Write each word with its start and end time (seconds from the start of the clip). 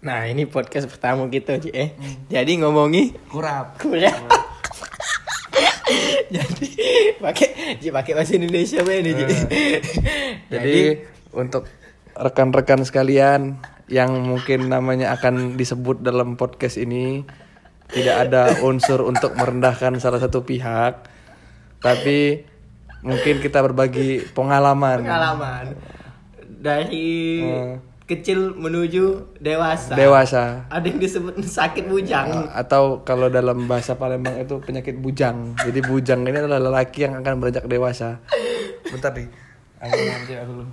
Nah 0.00 0.24
ini 0.24 0.48
podcast 0.48 0.88
pertama 0.88 1.28
kita 1.28 1.60
Ji 1.60 1.68
eh. 1.76 1.92
Jadi 2.32 2.56
ngomongi 2.56 3.12
Kurap. 3.28 3.76
kurang. 3.76 4.16
Jadi 6.34 6.68
pakai 7.20 7.76
Ji 7.76 7.92
pakai 7.92 8.12
bahasa 8.16 8.40
Indonesia 8.40 8.80
apa 8.80 8.96
ini 8.96 9.12
Ji? 9.12 9.24
Jadi 10.48 11.04
untuk 11.36 11.68
rekan-rekan 12.16 12.80
sekalian 12.88 13.60
yang 13.92 14.24
mungkin 14.24 14.72
namanya 14.72 15.12
akan 15.20 15.60
disebut 15.60 16.00
dalam 16.00 16.40
podcast 16.40 16.80
ini 16.80 17.20
tidak 17.92 18.24
ada 18.24 18.56
unsur 18.64 19.04
untuk 19.04 19.36
merendahkan 19.36 19.98
salah 19.98 20.22
satu 20.22 20.46
pihak, 20.46 21.10
tapi 21.82 22.46
mungkin 23.02 23.42
kita 23.42 23.58
berbagi 23.66 24.30
pengalaman. 24.30 25.02
pengalaman 25.02 25.74
dari 26.46 27.42
kecil 28.10 28.58
menuju 28.58 29.38
dewasa. 29.38 29.94
Dewasa. 29.94 30.66
Ada 30.66 30.86
yang 30.90 30.98
disebut 30.98 31.38
sakit 31.46 31.86
bujang. 31.86 32.50
atau 32.50 33.06
kalau 33.06 33.30
dalam 33.30 33.70
bahasa 33.70 33.94
Palembang 33.94 34.34
itu 34.42 34.58
penyakit 34.58 34.98
bujang. 34.98 35.54
Jadi 35.62 35.78
bujang 35.86 36.26
ini 36.26 36.34
adalah 36.34 36.58
lelaki 36.58 37.06
yang 37.06 37.14
akan 37.22 37.38
beranjak 37.38 37.70
dewasa. 37.70 38.18
Bentar 38.90 39.14
nih. 39.14 39.30
Aku 39.80 39.96
nanti 39.96 40.32
aku 40.36 40.52
dulu. 40.60 40.64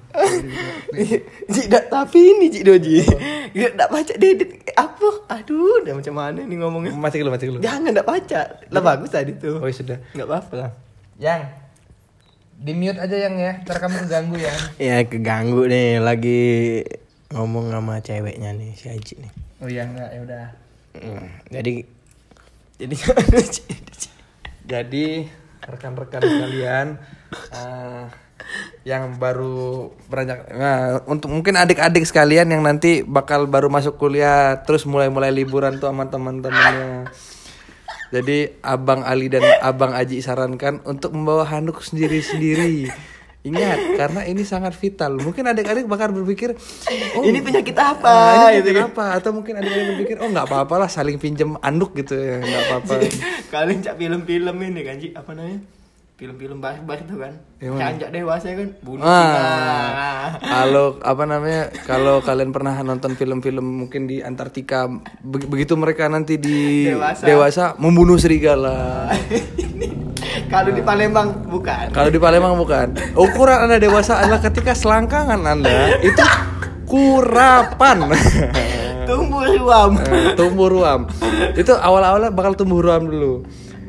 Ji, 1.55 1.61
dak, 1.71 1.87
tapi 1.87 2.19
ini 2.35 2.51
Ji 2.51 2.59
Doji. 2.59 3.07
Ya, 3.55 3.71
dak 3.71 3.87
baca 3.87 4.13
dedit 4.19 4.67
apa? 4.75 5.09
Aduh, 5.31 5.79
dah 5.87 5.95
macam 5.95 6.11
mana 6.11 6.43
nih 6.43 6.57
ngomongnya? 6.59 6.91
Mati 6.91 7.23
dulu, 7.23 7.31
mati 7.31 7.47
dulu. 7.47 7.63
Jangan 7.63 7.95
dak 7.95 8.03
baca. 8.03 8.67
Lah 8.67 8.81
bagus 8.83 9.15
tadi 9.15 9.31
tuh. 9.39 9.63
Oh, 9.63 9.71
sudah. 9.71 10.03
Enggak 10.11 10.27
apa-apa 10.27 10.53
lah. 10.59 10.71
Yang 11.15 11.41
di 12.57 12.73
mute 12.75 12.99
aja 12.99 13.15
yang 13.15 13.35
ya, 13.39 13.53
ntar 13.63 13.77
kamu 13.79 13.95
keganggu 14.09 14.35
ya. 14.41 14.53
Ya 14.75 14.97
keganggu 15.07 15.63
nih 15.71 16.03
lagi 16.03 16.43
ngomong 17.33 17.73
sama 17.73 17.99
ceweknya 17.99 18.55
nih 18.55 18.71
si 18.77 18.87
Aji 18.87 19.13
nih. 19.19 19.31
Oh 19.59 19.67
iya 19.67 19.83
enggak, 19.83 20.09
ya 20.13 20.19
udah. 20.23 20.45
Hmm, 20.97 21.27
jadi 21.51 21.73
jadi 22.77 22.95
Jadi 24.67 25.23
rekan-rekan 25.63 26.21
sekalian 26.21 26.87
eh, 27.55 28.03
yang 28.83 29.15
baru 29.19 29.91
beranjak 30.07 30.47
nah, 30.51 31.03
untuk 31.07 31.31
mungkin 31.31 31.55
adik-adik 31.59 32.03
sekalian 32.07 32.51
yang 32.51 32.63
nanti 32.63 33.03
bakal 33.03 33.47
baru 33.47 33.67
masuk 33.71 33.99
kuliah 33.99 34.63
terus 34.63 34.83
mulai-mulai 34.83 35.31
liburan 35.31 35.79
tuh 35.79 35.87
sama 35.87 36.11
teman-temannya. 36.11 37.07
Jadi 38.07 38.55
Abang 38.63 39.03
Ali 39.03 39.27
dan 39.27 39.43
Abang 39.59 39.91
Aji 39.91 40.23
sarankan 40.23 40.79
untuk 40.87 41.11
membawa 41.11 41.43
handuk 41.43 41.83
sendiri-sendiri. 41.83 42.87
Ingat, 43.47 43.79
karena 43.95 44.21
ini 44.23 44.43
sangat 44.43 44.73
vital. 44.73 45.15
Mungkin 45.17 45.43
adik-adik 45.45 45.85
bakal 45.85 46.11
berpikir, 46.11 46.53
oh 47.13 47.21
ini 47.21 47.39
penyakit 47.39 47.73
Ah, 47.73 47.93
apa? 47.93 48.13
ini 48.43 48.59
gitu 48.59 48.69
kan. 48.69 48.77
kenapa? 48.85 49.05
Atau 49.13 49.31
mungkin 49.31 49.55
ada 49.55 49.65
yang 49.65 49.87
berpikir, 49.89 50.15
oh 50.17 50.27
nggak 50.27 50.45
apa-apa 50.45 50.75
lah, 50.77 50.89
saling 50.89 51.15
pinjam 51.15 51.55
anduk 51.59 51.95
gitu 51.95 52.13
ya, 52.13 52.37
nggak 52.37 52.63
apa-apa. 52.65 52.93
Kalian 53.53 53.79
cak 53.79 53.95
film-film 53.95 54.55
ini 54.61 54.81
kan 54.81 54.95
Ji, 54.97 55.07
apa 55.11 55.31
namanya? 55.31 55.63
Film-film 56.17 56.57
barbar 56.57 56.97
itu 56.97 57.13
kan. 57.15 57.29
Canjak 57.61 58.09
dewasa 58.09 58.49
kan. 58.49 58.73
Bunuh 58.81 59.05
Ah, 59.05 60.33
kalau 60.41 60.97
apa 60.97 61.23
namanya? 61.23 61.69
Kalau 61.85 62.19
kalian 62.19 62.49
pernah 62.49 62.73
nonton 62.81 63.13
film-film 63.13 63.85
mungkin 63.85 64.09
di 64.09 64.19
Antartika, 64.19 64.89
be- 65.19 65.45
begitu 65.45 65.77
mereka 65.77 66.09
nanti 66.09 66.35
di 66.35 66.89
Dewasa. 66.89 67.21
dewasa, 67.21 67.63
membunuh 67.77 68.17
serigala. 68.17 69.13
Kalau 70.47 70.71
di 70.71 70.79
Palembang 70.79 71.43
bukan. 71.43 71.85
Kalau 71.91 72.09
di 72.09 72.19
Palembang 72.19 72.55
bukan. 72.55 72.87
Ukuran 73.19 73.67
anda 73.67 73.77
dewasa 73.77 74.23
adalah 74.23 74.39
ketika 74.39 74.71
selangkangan 74.71 75.43
anda 75.43 75.99
itu 75.99 76.23
kurapan. 76.87 78.07
Tumbuh 79.07 79.43
ruam. 79.59 79.91
Eh, 80.07 80.35
tumbuh 80.35 80.67
ruam. 80.67 81.07
Itu 81.55 81.75
awal-awalnya 81.75 82.31
bakal 82.31 82.55
tumbuh 82.59 82.79
ruam 82.83 83.07
dulu. 83.07 83.47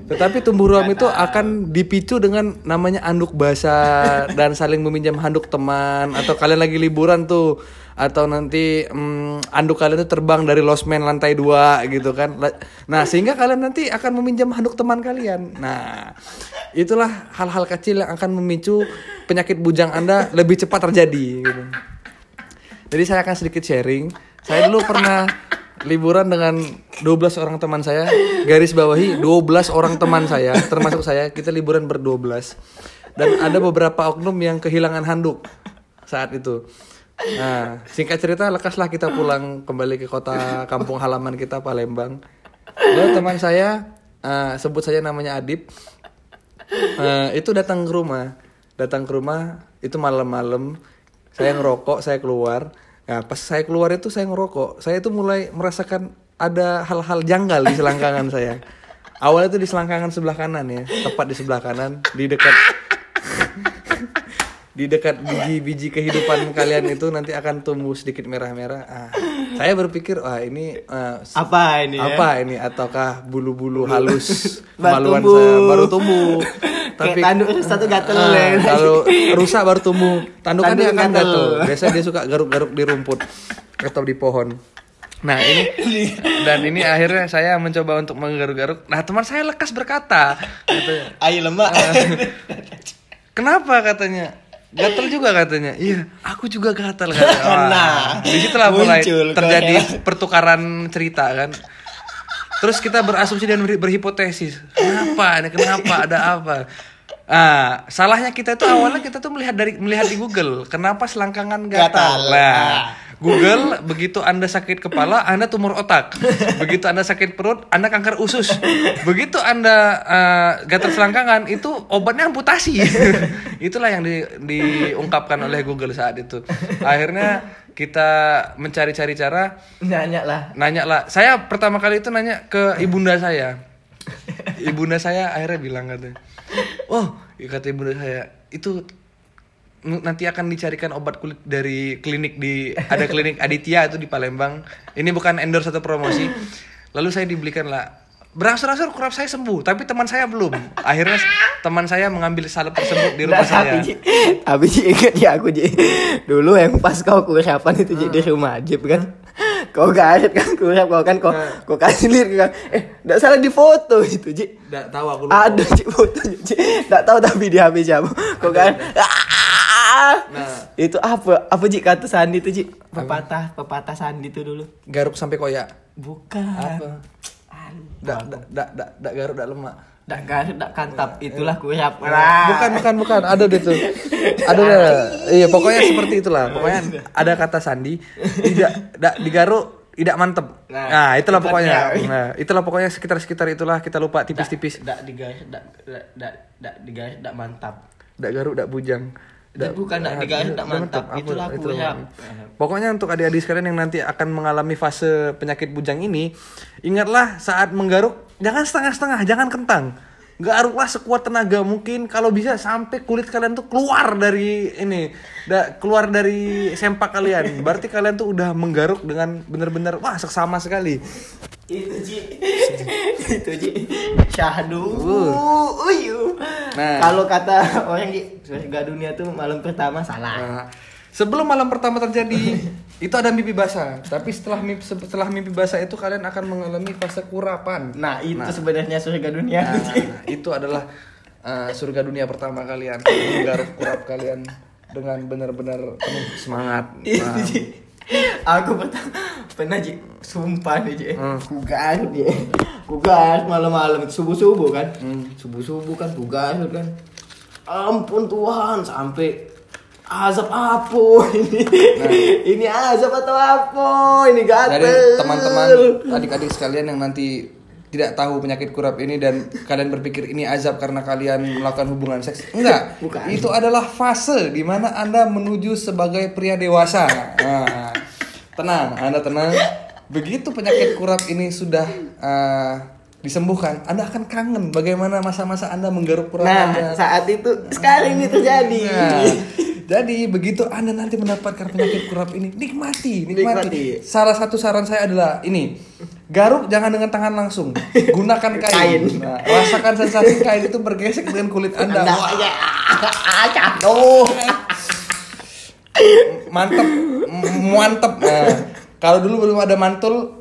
Tetapi 0.08 0.40
tumbuh 0.40 0.72
ruam 0.72 0.88
itu 0.88 1.04
akan 1.04 1.68
dipicu 1.68 2.16
dengan 2.16 2.56
namanya 2.64 3.04
anduk 3.04 3.36
basah 3.36 4.24
dan 4.32 4.56
saling 4.56 4.80
meminjam 4.80 5.18
handuk 5.20 5.52
teman 5.52 6.16
atau 6.16 6.32
kalian 6.32 6.64
lagi 6.64 6.80
liburan 6.80 7.28
tuh 7.28 7.60
atau 7.98 8.30
nanti 8.30 8.86
mm, 8.86 9.50
anduk 9.50 9.82
kalian 9.82 10.06
tuh 10.06 10.10
terbang 10.14 10.46
dari 10.46 10.62
losmen 10.62 11.02
lantai 11.02 11.34
dua 11.34 11.82
gitu 11.90 12.14
kan. 12.14 12.38
Nah, 12.86 13.02
sehingga 13.02 13.34
kalian 13.34 13.58
nanti 13.58 13.90
akan 13.90 14.22
meminjam 14.22 14.54
handuk 14.54 14.78
teman 14.78 15.02
kalian. 15.02 15.58
Nah, 15.58 16.14
itulah 16.78 17.10
hal-hal 17.34 17.66
kecil 17.66 18.06
yang 18.06 18.14
akan 18.14 18.38
memicu 18.38 18.86
penyakit 19.26 19.58
bujang 19.58 19.90
Anda 19.90 20.30
lebih 20.30 20.62
cepat 20.62 20.88
terjadi 20.88 21.26
gitu. 21.42 21.62
Jadi 22.88 23.02
saya 23.02 23.26
akan 23.26 23.34
sedikit 23.34 23.66
sharing. 23.66 24.14
Saya 24.46 24.70
dulu 24.70 24.80
pernah 24.86 25.26
liburan 25.82 26.30
dengan 26.30 26.54
12 27.02 27.42
orang 27.42 27.58
teman 27.58 27.82
saya. 27.82 28.06
Garis 28.46 28.72
bawahi 28.78 29.18
12 29.18 29.74
orang 29.74 29.98
teman 29.98 30.24
saya, 30.30 30.54
termasuk 30.70 31.02
saya. 31.02 31.34
Kita 31.34 31.50
liburan 31.50 31.90
ber-12. 31.90 32.54
Dan 33.18 33.42
ada 33.42 33.58
beberapa 33.58 34.14
oknum 34.14 34.38
yang 34.38 34.62
kehilangan 34.62 35.02
handuk 35.02 35.42
saat 36.06 36.30
itu. 36.32 36.64
Nah, 37.18 37.82
singkat 37.90 38.22
cerita 38.22 38.46
lekaslah 38.46 38.86
kita 38.86 39.10
pulang 39.10 39.66
kembali 39.66 39.98
ke 39.98 40.06
kota 40.06 40.64
kampung 40.70 41.02
halaman 41.02 41.34
kita 41.34 41.58
Palembang. 41.58 42.22
Lalu 42.78 43.08
teman 43.16 43.36
saya 43.42 43.98
eh, 44.22 44.54
sebut 44.54 44.86
saja 44.86 45.02
namanya 45.02 45.34
Adip. 45.38 45.66
Eh, 46.70 47.28
itu 47.40 47.50
datang 47.56 47.88
ke 47.88 47.92
rumah 47.94 48.48
datang 48.78 49.02
ke 49.02 49.12
rumah 49.12 49.66
itu 49.82 49.98
malam-malam 49.98 50.78
saya 51.34 51.58
ngerokok 51.58 51.98
saya 51.98 52.22
keluar 52.22 52.70
nah 53.10 53.26
pas 53.26 53.40
saya 53.40 53.66
keluar 53.66 53.90
itu 53.90 54.06
saya 54.06 54.30
ngerokok 54.30 54.78
saya 54.78 55.02
itu 55.02 55.10
mulai 55.10 55.50
merasakan 55.50 56.14
ada 56.38 56.86
hal-hal 56.86 57.26
janggal 57.26 57.66
di 57.66 57.74
selangkangan 57.74 58.26
saya 58.30 58.62
awalnya 59.18 59.58
itu 59.58 59.66
di 59.66 59.68
selangkangan 59.68 60.14
sebelah 60.14 60.38
kanan 60.38 60.70
ya 60.70 60.86
tepat 60.86 61.26
di 61.26 61.34
sebelah 61.34 61.58
kanan 61.58 61.98
di 62.14 62.30
dekat 62.30 62.54
di 64.78 64.86
dekat 64.86 65.18
biji-biji 65.18 65.90
kehidupan 65.90 66.54
kalian 66.54 66.86
itu 66.86 67.10
nanti 67.10 67.34
akan 67.34 67.60
tumbuh 67.60 67.90
sedikit 67.92 68.22
merah-merah. 68.24 68.86
Ah, 68.86 69.10
saya 69.52 69.74
berpikir, 69.74 70.16
wah 70.16 70.38
ini 70.38 70.78
eh, 70.78 71.16
Apa 71.34 71.82
ini 71.82 71.98
ya? 71.98 72.14
apa 72.14 72.28
ini 72.38 72.54
ataukah 72.54 73.26
bulu-bulu 73.26 73.84
halus 73.84 74.26
Baru 74.78 75.02
kemaluan 75.02 75.18
tumbuh. 75.18 75.34
saya 75.34 75.58
baru 75.66 75.84
tumbuh 75.88 76.30
Kayak 76.98 77.16
tanduk 77.20 77.48
satu 77.60 77.86
gatel 77.86 78.14
Ah, 78.14 78.30
ya. 78.30 78.46
kalau 78.60 78.96
rusak 79.34 79.62
baru 79.62 79.80
tumbuh 79.80 80.16
tandukan 80.40 80.72
dia 80.72 80.86
Tanduk 80.86 80.94
akan 80.96 81.10
gatel. 81.10 81.26
gatel 81.26 81.66
biasanya 81.66 81.90
dia 81.92 82.04
suka 82.04 82.20
garuk-garuk 82.24 82.70
di 82.70 82.82
rumput 82.82 83.18
atau 83.80 84.02
di 84.02 84.14
pohon 84.14 84.54
nah 85.20 85.34
ini 85.36 85.62
dan 86.46 86.58
ini 86.60 86.82
akhirnya 86.82 87.26
saya 87.26 87.54
mencoba 87.56 87.98
untuk 87.98 88.14
menggaruk-garuk 88.14 88.86
nah 88.86 88.98
teman 89.00 89.22
saya 89.22 89.42
lekas 89.44 89.70
berkata 89.70 90.38
katanya, 90.64 91.18
Ayo 91.18 91.42
lemak. 91.44 91.70
kenapa 93.32 93.82
katanya 93.84 94.34
gatel 94.70 95.06
juga 95.08 95.32
katanya. 95.32 95.72
Iya 95.74 96.04
aku 96.20 96.46
juga 96.46 96.70
gatel 96.70 97.10
katanya. 97.10 97.40
Wah, 97.48 97.66
Nah, 97.66 97.96
di 98.20 98.38
situlah 98.38 98.70
mulai 98.70 99.00
terjadi 99.02 99.74
kayak- 99.78 100.02
pertukaran 100.02 100.60
cerita 100.88 101.24
kan. 101.30 101.50
Terus 102.58 102.78
kita 102.78 103.00
berasumsi 103.00 103.44
dan 103.44 103.60
ber- 103.60 103.78
berhipotesis. 103.78 104.58
Kenapa? 104.72 105.38
Ini 105.38 105.48
kenapa? 105.48 105.94
Ada 106.04 106.18
apa? 106.34 106.56
Ah, 107.24 107.84
salahnya 107.86 108.32
kita 108.32 108.56
itu 108.56 108.64
awalnya 108.64 108.98
kita 108.98 109.20
tuh 109.20 109.28
melihat 109.28 109.52
dari 109.52 109.76
melihat 109.76 110.04
di 110.04 110.16
Google. 110.16 110.64
Kenapa 110.64 111.04
selangkangan 111.04 111.68
gatal. 111.68 111.86
Gatal. 111.92 112.18
Nah, 112.28 112.82
Google 113.18 113.82
begitu 113.82 114.22
Anda 114.22 114.46
sakit 114.46 114.78
kepala, 114.78 115.26
Anda 115.26 115.50
tumor 115.50 115.74
otak. 115.74 116.14
Begitu 116.62 116.86
Anda 116.86 117.02
sakit 117.02 117.34
perut, 117.34 117.66
Anda 117.68 117.90
kanker 117.90 118.22
usus. 118.22 118.46
Begitu 119.02 119.42
Anda 119.42 119.76
eh, 120.06 120.52
gatal 120.70 120.94
selangkangan 120.94 121.50
itu 121.50 121.66
obatnya 121.90 122.30
amputasi. 122.30 122.78
Itulah 123.66 123.90
yang 123.90 124.06
di- 124.06 124.22
diungkapkan 124.38 125.42
oleh 125.42 125.66
Google 125.66 125.90
saat 125.90 126.14
itu. 126.14 126.46
Akhirnya 126.78 127.42
kita 127.74 128.08
mencari-cari 128.58 129.14
cara 129.14 129.54
Nanya 129.78 130.26
lah. 130.26 130.40
nanya 130.58 130.82
lah 130.82 131.06
saya 131.06 131.46
pertama 131.46 131.78
kali 131.78 132.02
itu 132.02 132.10
nanya 132.10 132.50
ke 132.50 132.74
ibunda 132.82 133.14
saya 133.22 133.54
ibunda 134.58 134.98
saya 134.98 135.30
akhirnya 135.30 135.62
bilang 135.62 135.86
katanya 135.86 136.18
oh 136.90 137.14
kata 137.38 137.70
ibunda 137.70 137.94
saya 137.94 138.34
itu 138.50 138.82
nanti 139.84 140.26
akan 140.26 140.50
dicarikan 140.50 140.90
obat 140.90 141.22
kulit 141.22 141.38
dari 141.46 142.02
klinik 142.02 142.40
di 142.40 142.74
ada 142.74 143.06
klinik 143.06 143.38
Aditya 143.38 143.86
itu 143.86 143.96
di 143.98 144.10
Palembang 144.10 144.66
ini 144.98 145.10
bukan 145.14 145.38
endorse 145.38 145.70
atau 145.70 145.82
promosi 145.82 146.26
lalu 146.96 147.08
saya 147.14 147.30
dibelikan 147.30 147.70
lah 147.70 148.08
berangsur-angsur 148.34 148.90
kurap 148.92 149.14
saya 149.14 149.30
sembuh 149.30 149.62
tapi 149.62 149.86
teman 149.86 150.06
saya 150.06 150.26
belum 150.26 150.52
akhirnya 150.82 151.18
teman 151.62 151.84
saya 151.90 152.06
mengambil 152.06 152.46
salep 152.46 152.74
tersebut 152.76 153.18
di 153.18 153.24
rumah 153.26 153.42
Nggak, 153.42 153.50
saya 153.50 153.82
Tapi 154.46 154.66
ingat 154.94 155.14
ya 155.18 155.30
aku 155.38 155.50
Ji. 155.50 155.66
Dulu 156.24 156.54
yang 156.54 156.78
pas 156.78 156.98
kau 157.02 157.26
kurapan 157.26 157.74
itu 157.82 157.92
Ji 157.98 158.06
di 158.08 158.20
rumah 158.24 158.62
Jip 158.62 158.82
kan. 158.86 159.02
Kau 159.74 159.90
garet 159.94 160.32
kan 160.34 160.54
kurap 160.58 160.86
kau 160.90 161.02
kan 161.02 161.16
kau 161.18 161.32
kau 161.66 161.76
kasih 161.78 162.10
lirik 162.10 162.36
kan. 162.38 162.50
Eh, 162.70 162.82
enggak 163.04 163.18
salah 163.18 163.38
di 163.38 163.50
foto 163.50 164.02
itu 164.06 164.30
Ji. 164.30 164.46
Nggak 164.70 164.86
tahu 164.94 165.06
aku 165.10 165.22
lupa. 165.26 165.50
Ada 165.50 165.64
Ji 165.74 165.84
fotonya 165.86 166.38
Ji. 166.46 166.54
Enggak 166.86 167.02
tahu 167.06 167.18
tapi 167.22 167.44
di 167.50 167.58
HP 167.58 167.76
siapa. 167.82 168.10
Kau 168.38 168.50
kan 168.54 168.72
ah, 168.94 169.07
Nah. 170.28 170.58
Itu 170.74 170.96
apa? 170.98 171.46
Apa 171.46 171.64
Ji 171.66 171.78
kata 171.78 172.06
Sandi 172.06 172.38
tuh 172.38 172.50
Ji? 172.50 172.64
Pepatah, 172.88 173.52
pepatah 173.52 173.94
Sandi 173.94 174.28
tuh 174.28 174.42
dulu. 174.44 174.64
Garuk 174.86 175.14
sampai 175.14 175.36
koyak. 175.36 175.68
Bukan. 175.94 176.44
Apa? 176.54 176.88
Dak 177.98 178.30
dak 178.30 178.42
dak 178.48 178.68
dak 178.72 178.88
dak 178.96 179.12
garuk 179.12 179.36
dak 179.36 179.48
lemak. 179.50 179.74
Dak 180.08 180.20
garut, 180.24 180.56
dak 180.56 180.70
kantap. 180.72 181.10
Itulah 181.20 181.56
kurap. 181.60 182.00
Bukan 182.00 182.70
bukan 182.80 182.94
bukan 182.96 183.20
ada 183.22 183.44
deh 183.44 183.60
tuh. 183.60 183.76
Ada 184.50 184.60
deh. 184.60 184.78
Iya 185.34 185.46
pokoknya 185.48 185.80
seperti 185.84 186.14
itulah. 186.20 186.50
Pokoknya 186.50 186.80
ada 187.12 187.32
kata 187.34 187.58
sandi 187.60 187.96
tidak 188.42 188.96
dak 188.96 189.14
digaruk 189.20 189.90
tidak 189.94 190.14
mantep. 190.14 190.46
Nah, 190.70 190.86
Nah, 190.88 191.10
itulah 191.18 191.40
itu 191.42 191.46
pokoknya. 191.50 191.74
dia. 191.90 192.06
Nah, 192.06 192.26
itulah 192.38 192.62
pokoknya 192.62 192.88
sekitar-sekitar 192.88 193.46
itulah 193.50 193.78
kita 193.82 193.98
lupa 193.98 194.22
tipis-tipis. 194.22 194.78
Dak 194.80 195.02
digaris, 195.02 195.42
dak 195.50 195.64
dak 196.14 196.34
dak 196.56 196.74
digaris, 196.86 197.18
dak 197.18 197.34
mantap. 197.34 197.90
Dak 198.14 198.30
garuk 198.30 198.54
dak 198.54 198.70
bujang. 198.70 199.10
Dak- 199.58 199.74
bukan, 199.74 199.98
dak 200.06 200.22
digaris, 200.22 200.54
dak 200.54 200.66
mantap. 200.70 201.04
Apa? 201.10 201.18
Itulah 201.18 201.46
kurap. 201.50 201.58
pokoknya. 201.58 201.90
Pokoknya 202.54 202.88
untuk 202.94 203.10
adik-adik 203.10 203.42
sekalian 203.42 203.74
yang 203.74 203.78
nanti 203.78 203.98
akan 203.98 204.28
mengalami 204.30 204.78
fase 204.78 205.34
penyakit 205.34 205.74
bujang 205.74 205.98
ini, 205.98 206.30
ingatlah 206.86 207.42
saat 207.42 207.74
menggaruk 207.74 208.14
jangan 208.38 208.62
setengah-setengah, 208.62 209.20
jangan 209.26 209.48
kentang. 209.50 209.84
Garuklah 210.38 210.86
sekuat 210.86 211.26
tenaga 211.26 211.66
mungkin 211.66 212.06
kalau 212.06 212.30
bisa 212.30 212.54
sampai 212.54 213.02
kulit 213.02 213.26
kalian 213.26 213.58
tuh 213.58 213.66
keluar 213.66 214.14
dari 214.14 214.70
ini, 214.70 215.10
da, 215.50 215.74
keluar 215.82 216.06
dari 216.06 216.70
sempak 216.78 217.10
kalian. 217.10 217.58
Berarti 217.66 217.90
kalian 217.90 218.14
tuh 218.14 218.30
udah 218.30 218.54
menggaruk 218.54 219.02
dengan 219.02 219.42
bener-bener 219.50 219.98
wah 219.98 220.14
seksama 220.14 220.62
sekali. 220.62 221.02
Itu 221.66 221.96
Ji. 222.06 222.38
Itu 223.42 223.52
Ji. 223.58 223.70
Syahdu. 224.30 224.78
Uyu. 225.90 226.38
Nah. 226.78 227.02
Kalau 227.02 227.26
kata 227.26 227.90
orang 227.90 228.14
surga 228.46 228.86
dunia 228.86 229.18
tuh 229.18 229.34
malam 229.34 229.58
pertama 229.58 230.06
salah. 230.06 230.38
Nah, 230.38 230.64
sebelum 231.10 231.50
malam 231.50 231.66
pertama 231.66 231.98
terjadi 231.98 232.62
itu 232.98 233.14
ada 233.14 233.30
mimpi 233.30 233.54
basah, 233.54 234.02
tapi 234.02 234.34
setelah 234.34 234.58
mimpi 234.58 234.82
setelah 234.82 235.30
mimpi 235.30 235.54
basah 235.54 235.78
itu 235.78 235.94
kalian 235.94 236.26
akan 236.26 236.44
mengalami 236.50 236.90
fase 236.98 237.22
kurapan. 237.30 237.94
Nah, 237.94 238.18
itu 238.18 238.50
sebenarnya 238.50 238.98
surga 238.98 239.30
dunia 239.30 239.62
tuh, 239.70 239.82
Ji. 239.86 240.02
Nah, 240.02 240.22
itu 240.26 240.48
adalah 240.50 240.82
uh, 241.46 241.70
surga 241.70 242.02
dunia 242.02 242.26
pertama 242.26 242.66
kalian 242.66 242.98
menggaruk 243.06 243.70
kurap 243.78 244.00
kalian 244.02 244.42
dengan 244.90 245.18
benar-benar 245.30 245.78
penuh 245.94 246.26
semangat. 246.34 246.90
Nah. 247.06 247.38
Aku 248.58 248.72
pertama 248.80 249.20
pernah 249.52 249.78
Ji, 249.78 250.00
sumpah 250.24 250.80
nih 250.82 250.94
Ji. 250.96 251.06
Ku 251.44 251.62
garut 251.62 252.10
Ji. 252.10 252.24
Malam-malam 253.46 254.08
subuh-subuh 254.08 254.72
kan. 254.72 254.88
Subuh-subuh 255.36 255.92
kan 255.94 256.10
ku 256.16 256.24
garut 256.24 256.72
kan. 256.72 256.88
Ampun 257.68 258.24
Tuhan 258.26 258.80
sampai 258.80 259.44
azab 260.08 260.48
apa 260.48 261.04
ini? 261.36 261.62
ini 262.56 262.66
azab 262.66 263.12
atau 263.12 263.36
apa? 263.36 263.88
Ini 264.32 264.42
gatel. 264.48 264.80
Jadi 264.80 264.92
teman-teman, 265.20 265.68
adik-adik 266.16 266.50
sekalian 266.52 266.88
yang 266.88 266.98
nanti 266.98 267.58
tidak 267.88 268.16
tahu 268.16 268.44
penyakit 268.44 268.72
kurap 268.76 269.00
ini 269.00 269.16
dan 269.16 269.48
kalian 269.64 269.88
berpikir 269.88 270.28
ini 270.28 270.44
azab 270.44 270.76
karena 270.76 271.00
kalian 271.00 271.60
melakukan 271.60 271.88
hubungan 271.88 272.20
seks. 272.20 272.52
Enggak. 272.52 272.92
Bukan. 273.04 273.28
Itu 273.32 273.48
adalah 273.52 273.84
fase 273.84 274.52
di 274.52 274.60
mana 274.64 274.92
Anda 274.96 275.28
menuju 275.28 275.76
sebagai 275.76 276.32
pria 276.36 276.56
dewasa. 276.60 277.08
Nah, 277.40 277.92
tenang, 278.56 278.96
Anda 278.96 279.20
tenang. 279.24 279.52
Begitu 280.08 280.52
penyakit 280.52 280.96
kurap 280.96 281.20
ini 281.28 281.52
sudah 281.52 281.84
uh, 282.20 282.74
disembuhkan, 283.20 283.84
Anda 283.84 284.08
akan 284.08 284.24
kangen 284.24 284.64
bagaimana 284.72 285.20
masa-masa 285.20 285.68
Anda 285.68 285.92
menggaruk 285.92 286.32
kurap 286.32 286.48
Nah, 286.48 286.72
Anda. 286.72 286.96
saat 286.96 287.28
itu 287.28 287.68
sekarang 287.72 288.16
ini 288.20 288.26
terjadi. 288.28 288.80
Nah, 288.88 289.20
jadi 289.88 290.28
begitu 290.28 290.68
Anda 290.68 290.92
nanti 290.92 291.16
mendapatkan 291.16 291.72
penyakit 291.72 292.12
kurap 292.12 292.36
ini, 292.36 292.52
nikmati, 292.52 293.24
nikmati. 293.24 293.40
Nikmati. 293.40 293.84
Salah 294.04 294.36
satu 294.36 294.60
saran 294.60 294.84
saya 294.84 295.08
adalah 295.08 295.40
ini. 295.48 295.80
Garuk 296.28 296.68
jangan 296.68 296.92
dengan 296.92 297.08
tangan 297.08 297.32
langsung, 297.32 297.72
gunakan 297.96 298.52
kain. 298.60 298.68
Kain. 298.68 299.02
Nah, 299.16 299.40
rasakan 299.40 299.96
sensasi 299.96 300.44
kain 300.44 300.68
itu 300.68 300.76
bergesek 300.76 301.24
dengan 301.24 301.48
kulit 301.48 301.72
Anda. 301.72 302.04
Anda 302.04 302.20
Wah, 302.20 302.32
ya. 302.36 302.52
Mantep, 306.52 306.88
mantep. 307.72 308.12
Nah, 308.20 308.48
kalau 309.00 309.24
dulu 309.24 309.48
belum 309.48 309.56
ada 309.56 309.72
mantul, 309.80 310.36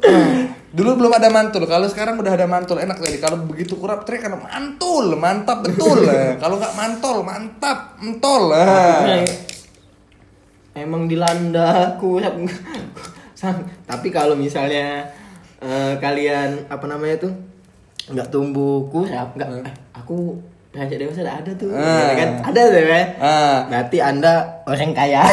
dulu 0.78 0.90
belum 1.02 1.12
ada 1.18 1.34
mantul. 1.34 1.66
Kalau 1.66 1.90
sekarang 1.90 2.22
udah 2.22 2.38
ada 2.38 2.46
mantul, 2.46 2.78
enak 2.78 3.02
jadi. 3.02 3.18
Kalau 3.18 3.50
begitu 3.50 3.74
kurap 3.82 4.06
teriak 4.06 4.30
kan 4.30 4.38
mantul, 4.38 5.18
mantap 5.18 5.66
betul. 5.66 6.06
Nah, 6.06 6.38
kalau 6.42 6.62
nggak 6.62 6.74
mantul, 6.78 7.26
mantap, 7.26 7.98
mentol. 7.98 8.54
Nah. 8.54 9.26
Emang 10.78 11.10
dilanda 11.10 11.98
kurap. 11.98 12.38
Tapi 13.90 14.08
kalau 14.14 14.38
misalnya 14.38 15.10
eh, 15.58 15.98
kalian 15.98 16.70
apa 16.70 16.86
namanya 16.86 17.26
tuh 17.26 17.34
nggak 18.14 18.30
tumbuh 18.30 18.86
kurap, 18.94 19.34
nggak 19.34 19.66
eh, 19.66 19.76
aku 19.98 20.38
beranjak 20.70 21.02
dewasa 21.02 21.26
udah 21.26 21.36
ada 21.42 21.52
tuh, 21.58 21.74
Ah. 21.74 22.14
ya 22.14 22.14
kan? 22.14 22.30
Ada 22.54 22.62
tuh 22.70 22.84
kan? 22.86 23.06
Ah. 23.18 23.58
Berarti 23.66 23.98
anda 23.98 24.62
orang 24.70 24.94
kaya. 24.94 25.26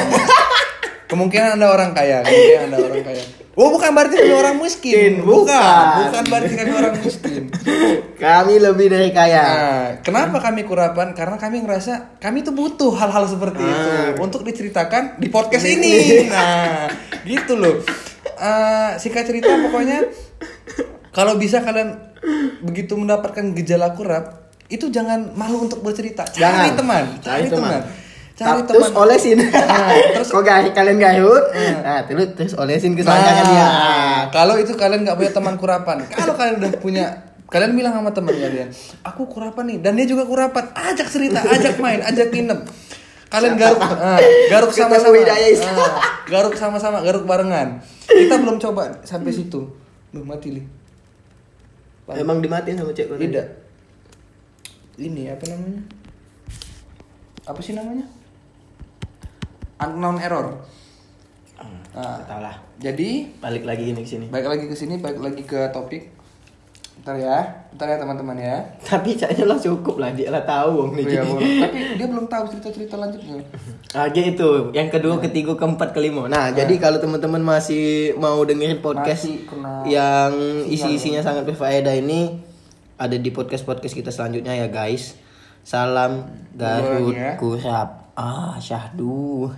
Kemungkinan 1.12 1.60
anda 1.60 1.68
orang 1.68 1.92
kaya, 1.92 2.24
kemungkinan 2.24 2.64
anda 2.72 2.78
orang 2.80 3.04
kaya. 3.04 3.43
Oh 3.54 3.70
bukan 3.70 3.94
berarti 3.94 4.18
kami 4.18 4.34
orang 4.34 4.56
miskin, 4.58 5.22
Bukan. 5.22 5.46
bukan, 5.46 5.86
bukan 6.10 6.24
berarti 6.26 6.54
kami 6.58 6.72
orang 6.74 6.94
miskin. 6.98 7.42
Kami 8.24 8.56
lebih 8.56 8.88
dari 8.88 9.10
kaya. 9.12 9.42
Nah, 9.44 9.86
kenapa 10.00 10.40
kami 10.40 10.64
kurapan? 10.64 11.12
Karena 11.12 11.36
kami 11.36 11.60
ngerasa 11.60 12.16
kami 12.16 12.40
tuh 12.40 12.56
butuh 12.56 12.94
hal-hal 12.96 13.28
seperti 13.28 13.60
itu 13.60 13.90
untuk 14.16 14.42
diceritakan 14.42 15.20
di 15.20 15.28
podcast 15.28 15.66
ini. 15.66 15.94
Nah, 16.32 16.88
gitu 17.22 17.54
loh. 17.54 17.84
Eh, 18.24 18.90
singkat 18.96 19.28
cerita 19.28 19.52
pokoknya 19.60 20.08
kalau 21.12 21.36
bisa 21.36 21.60
kalian 21.60 21.94
begitu 22.64 22.96
mendapatkan 22.96 23.52
gejala 23.54 23.92
kurap, 23.92 24.50
itu 24.66 24.88
jangan 24.88 25.30
malu 25.36 25.68
untuk 25.68 25.84
bercerita. 25.84 26.24
Cari 26.24 26.40
Jangan. 26.40 26.74
teman, 26.74 27.04
cari, 27.20 27.44
Cari 27.44 27.46
teman. 27.52 27.70
teman. 27.70 27.82
Cari 28.34 28.66
Ta- 28.66 28.66
terus 28.66 28.90
teman. 28.90 29.02
olesin. 29.06 29.38
Nah, 29.38 29.94
terus- 30.18 30.30
kok 30.34 30.42
gak, 30.42 30.74
kalian 30.74 30.98
garut? 30.98 31.44
Nah, 31.54 32.02
terus 32.02 32.34
terus 32.34 32.54
olesin 32.58 32.98
ke 32.98 33.06
selangkangan 33.06 33.44
dia. 33.46 33.62
Nah, 33.62 34.22
kalau 34.34 34.58
itu 34.58 34.74
kalian 34.74 35.06
nggak 35.06 35.14
punya 35.14 35.30
teman 35.30 35.54
kurapan, 35.54 36.02
kalau 36.10 36.34
kalian 36.34 36.58
udah 36.58 36.72
punya, 36.82 37.04
kalian 37.46 37.78
bilang 37.78 37.94
sama 37.94 38.10
teman 38.10 38.34
kalian, 38.34 38.74
aku 39.06 39.30
kurapan 39.30 39.64
nih, 39.70 39.78
dan 39.86 39.94
dia 39.94 40.06
juga 40.10 40.26
kurapan, 40.26 40.66
ajak 40.74 41.06
cerita, 41.06 41.46
ajak 41.46 41.78
main, 41.78 42.02
ajak 42.02 42.34
nginep. 42.34 42.60
Kalian 43.30 43.54
garuk, 43.54 43.78
ah, 43.82 44.18
garuk 44.50 44.70
sama-sama. 44.70 45.14
Ah, 45.14 45.90
garuk 46.26 46.54
sama-sama, 46.54 46.98
garuk 47.02 47.26
barengan. 47.26 47.82
Kita 48.06 48.34
belum 48.38 48.58
coba 48.58 48.98
sampai 49.02 49.30
situ. 49.30 49.70
Duh 50.10 50.22
mati 50.22 50.58
li. 50.58 50.62
Emang 52.14 52.38
dimatiin 52.38 52.78
sama 52.78 52.90
cek 52.90 53.14
Tidak. 53.14 53.46
Ini 54.98 55.34
apa 55.34 55.44
namanya? 55.50 55.82
Apa 57.44 57.58
sih 57.58 57.74
namanya? 57.74 58.06
Unknown 59.80 60.18
error. 60.22 60.62
Nah, 61.94 62.18
Tahu 62.26 62.40
lah. 62.42 62.56
jadi 62.82 63.30
Balik 63.38 63.62
lagi 63.62 63.94
ini 63.94 64.02
ke 64.02 64.08
sini. 64.10 64.26
Baik 64.26 64.50
lagi 64.50 64.66
ke 64.66 64.74
sini, 64.74 64.98
baik 64.98 65.22
lagi 65.22 65.42
ke 65.46 65.70
topik. 65.70 66.10
Ntar 67.02 67.18
ya, 67.18 67.38
ntar 67.74 67.86
ya 67.86 67.96
teman-teman 68.02 68.34
ya. 68.34 68.58
Tapi 68.82 69.14
kayaknya 69.14 69.46
lah 69.46 69.58
cukup 69.58 70.02
lah 70.02 70.10
dia 70.10 70.34
lah 70.34 70.42
tahu 70.42 70.70
wong 70.82 70.90
nih. 70.98 71.04
Iya. 71.06 71.22
Tapi 71.66 71.78
dia 71.94 72.06
belum 72.10 72.26
tahu 72.26 72.50
cerita-cerita 72.50 72.98
lanjutnya. 72.98 73.38
Ah, 73.94 74.10
gitu. 74.10 74.74
Yang 74.74 74.98
kedua, 74.98 75.22
ketiga, 75.22 75.54
keempat, 75.54 75.94
kelima. 75.94 76.26
Nah, 76.26 76.50
jadi 76.50 76.74
kalau 76.82 76.98
teman-teman 76.98 77.42
masih 77.42 78.14
mau 78.18 78.42
dengerin 78.42 78.82
podcast 78.82 79.30
yang 79.86 80.32
isi-isinya 80.66 81.22
sangat 81.22 81.46
berfaedah 81.46 81.94
ini 81.94 82.42
ada 82.98 83.14
di 83.14 83.30
podcast-podcast 83.30 83.94
kita 83.94 84.10
selanjutnya 84.10 84.54
ya, 84.54 84.66
guys. 84.66 85.14
Salam 85.64 86.26
Garut 86.58 87.14
Dua 87.14 87.14
lagi 87.14 87.14
ya. 87.16 87.32
Kurap. 87.38 88.03
Ah, 88.16 88.54
syahdu. 88.62 89.50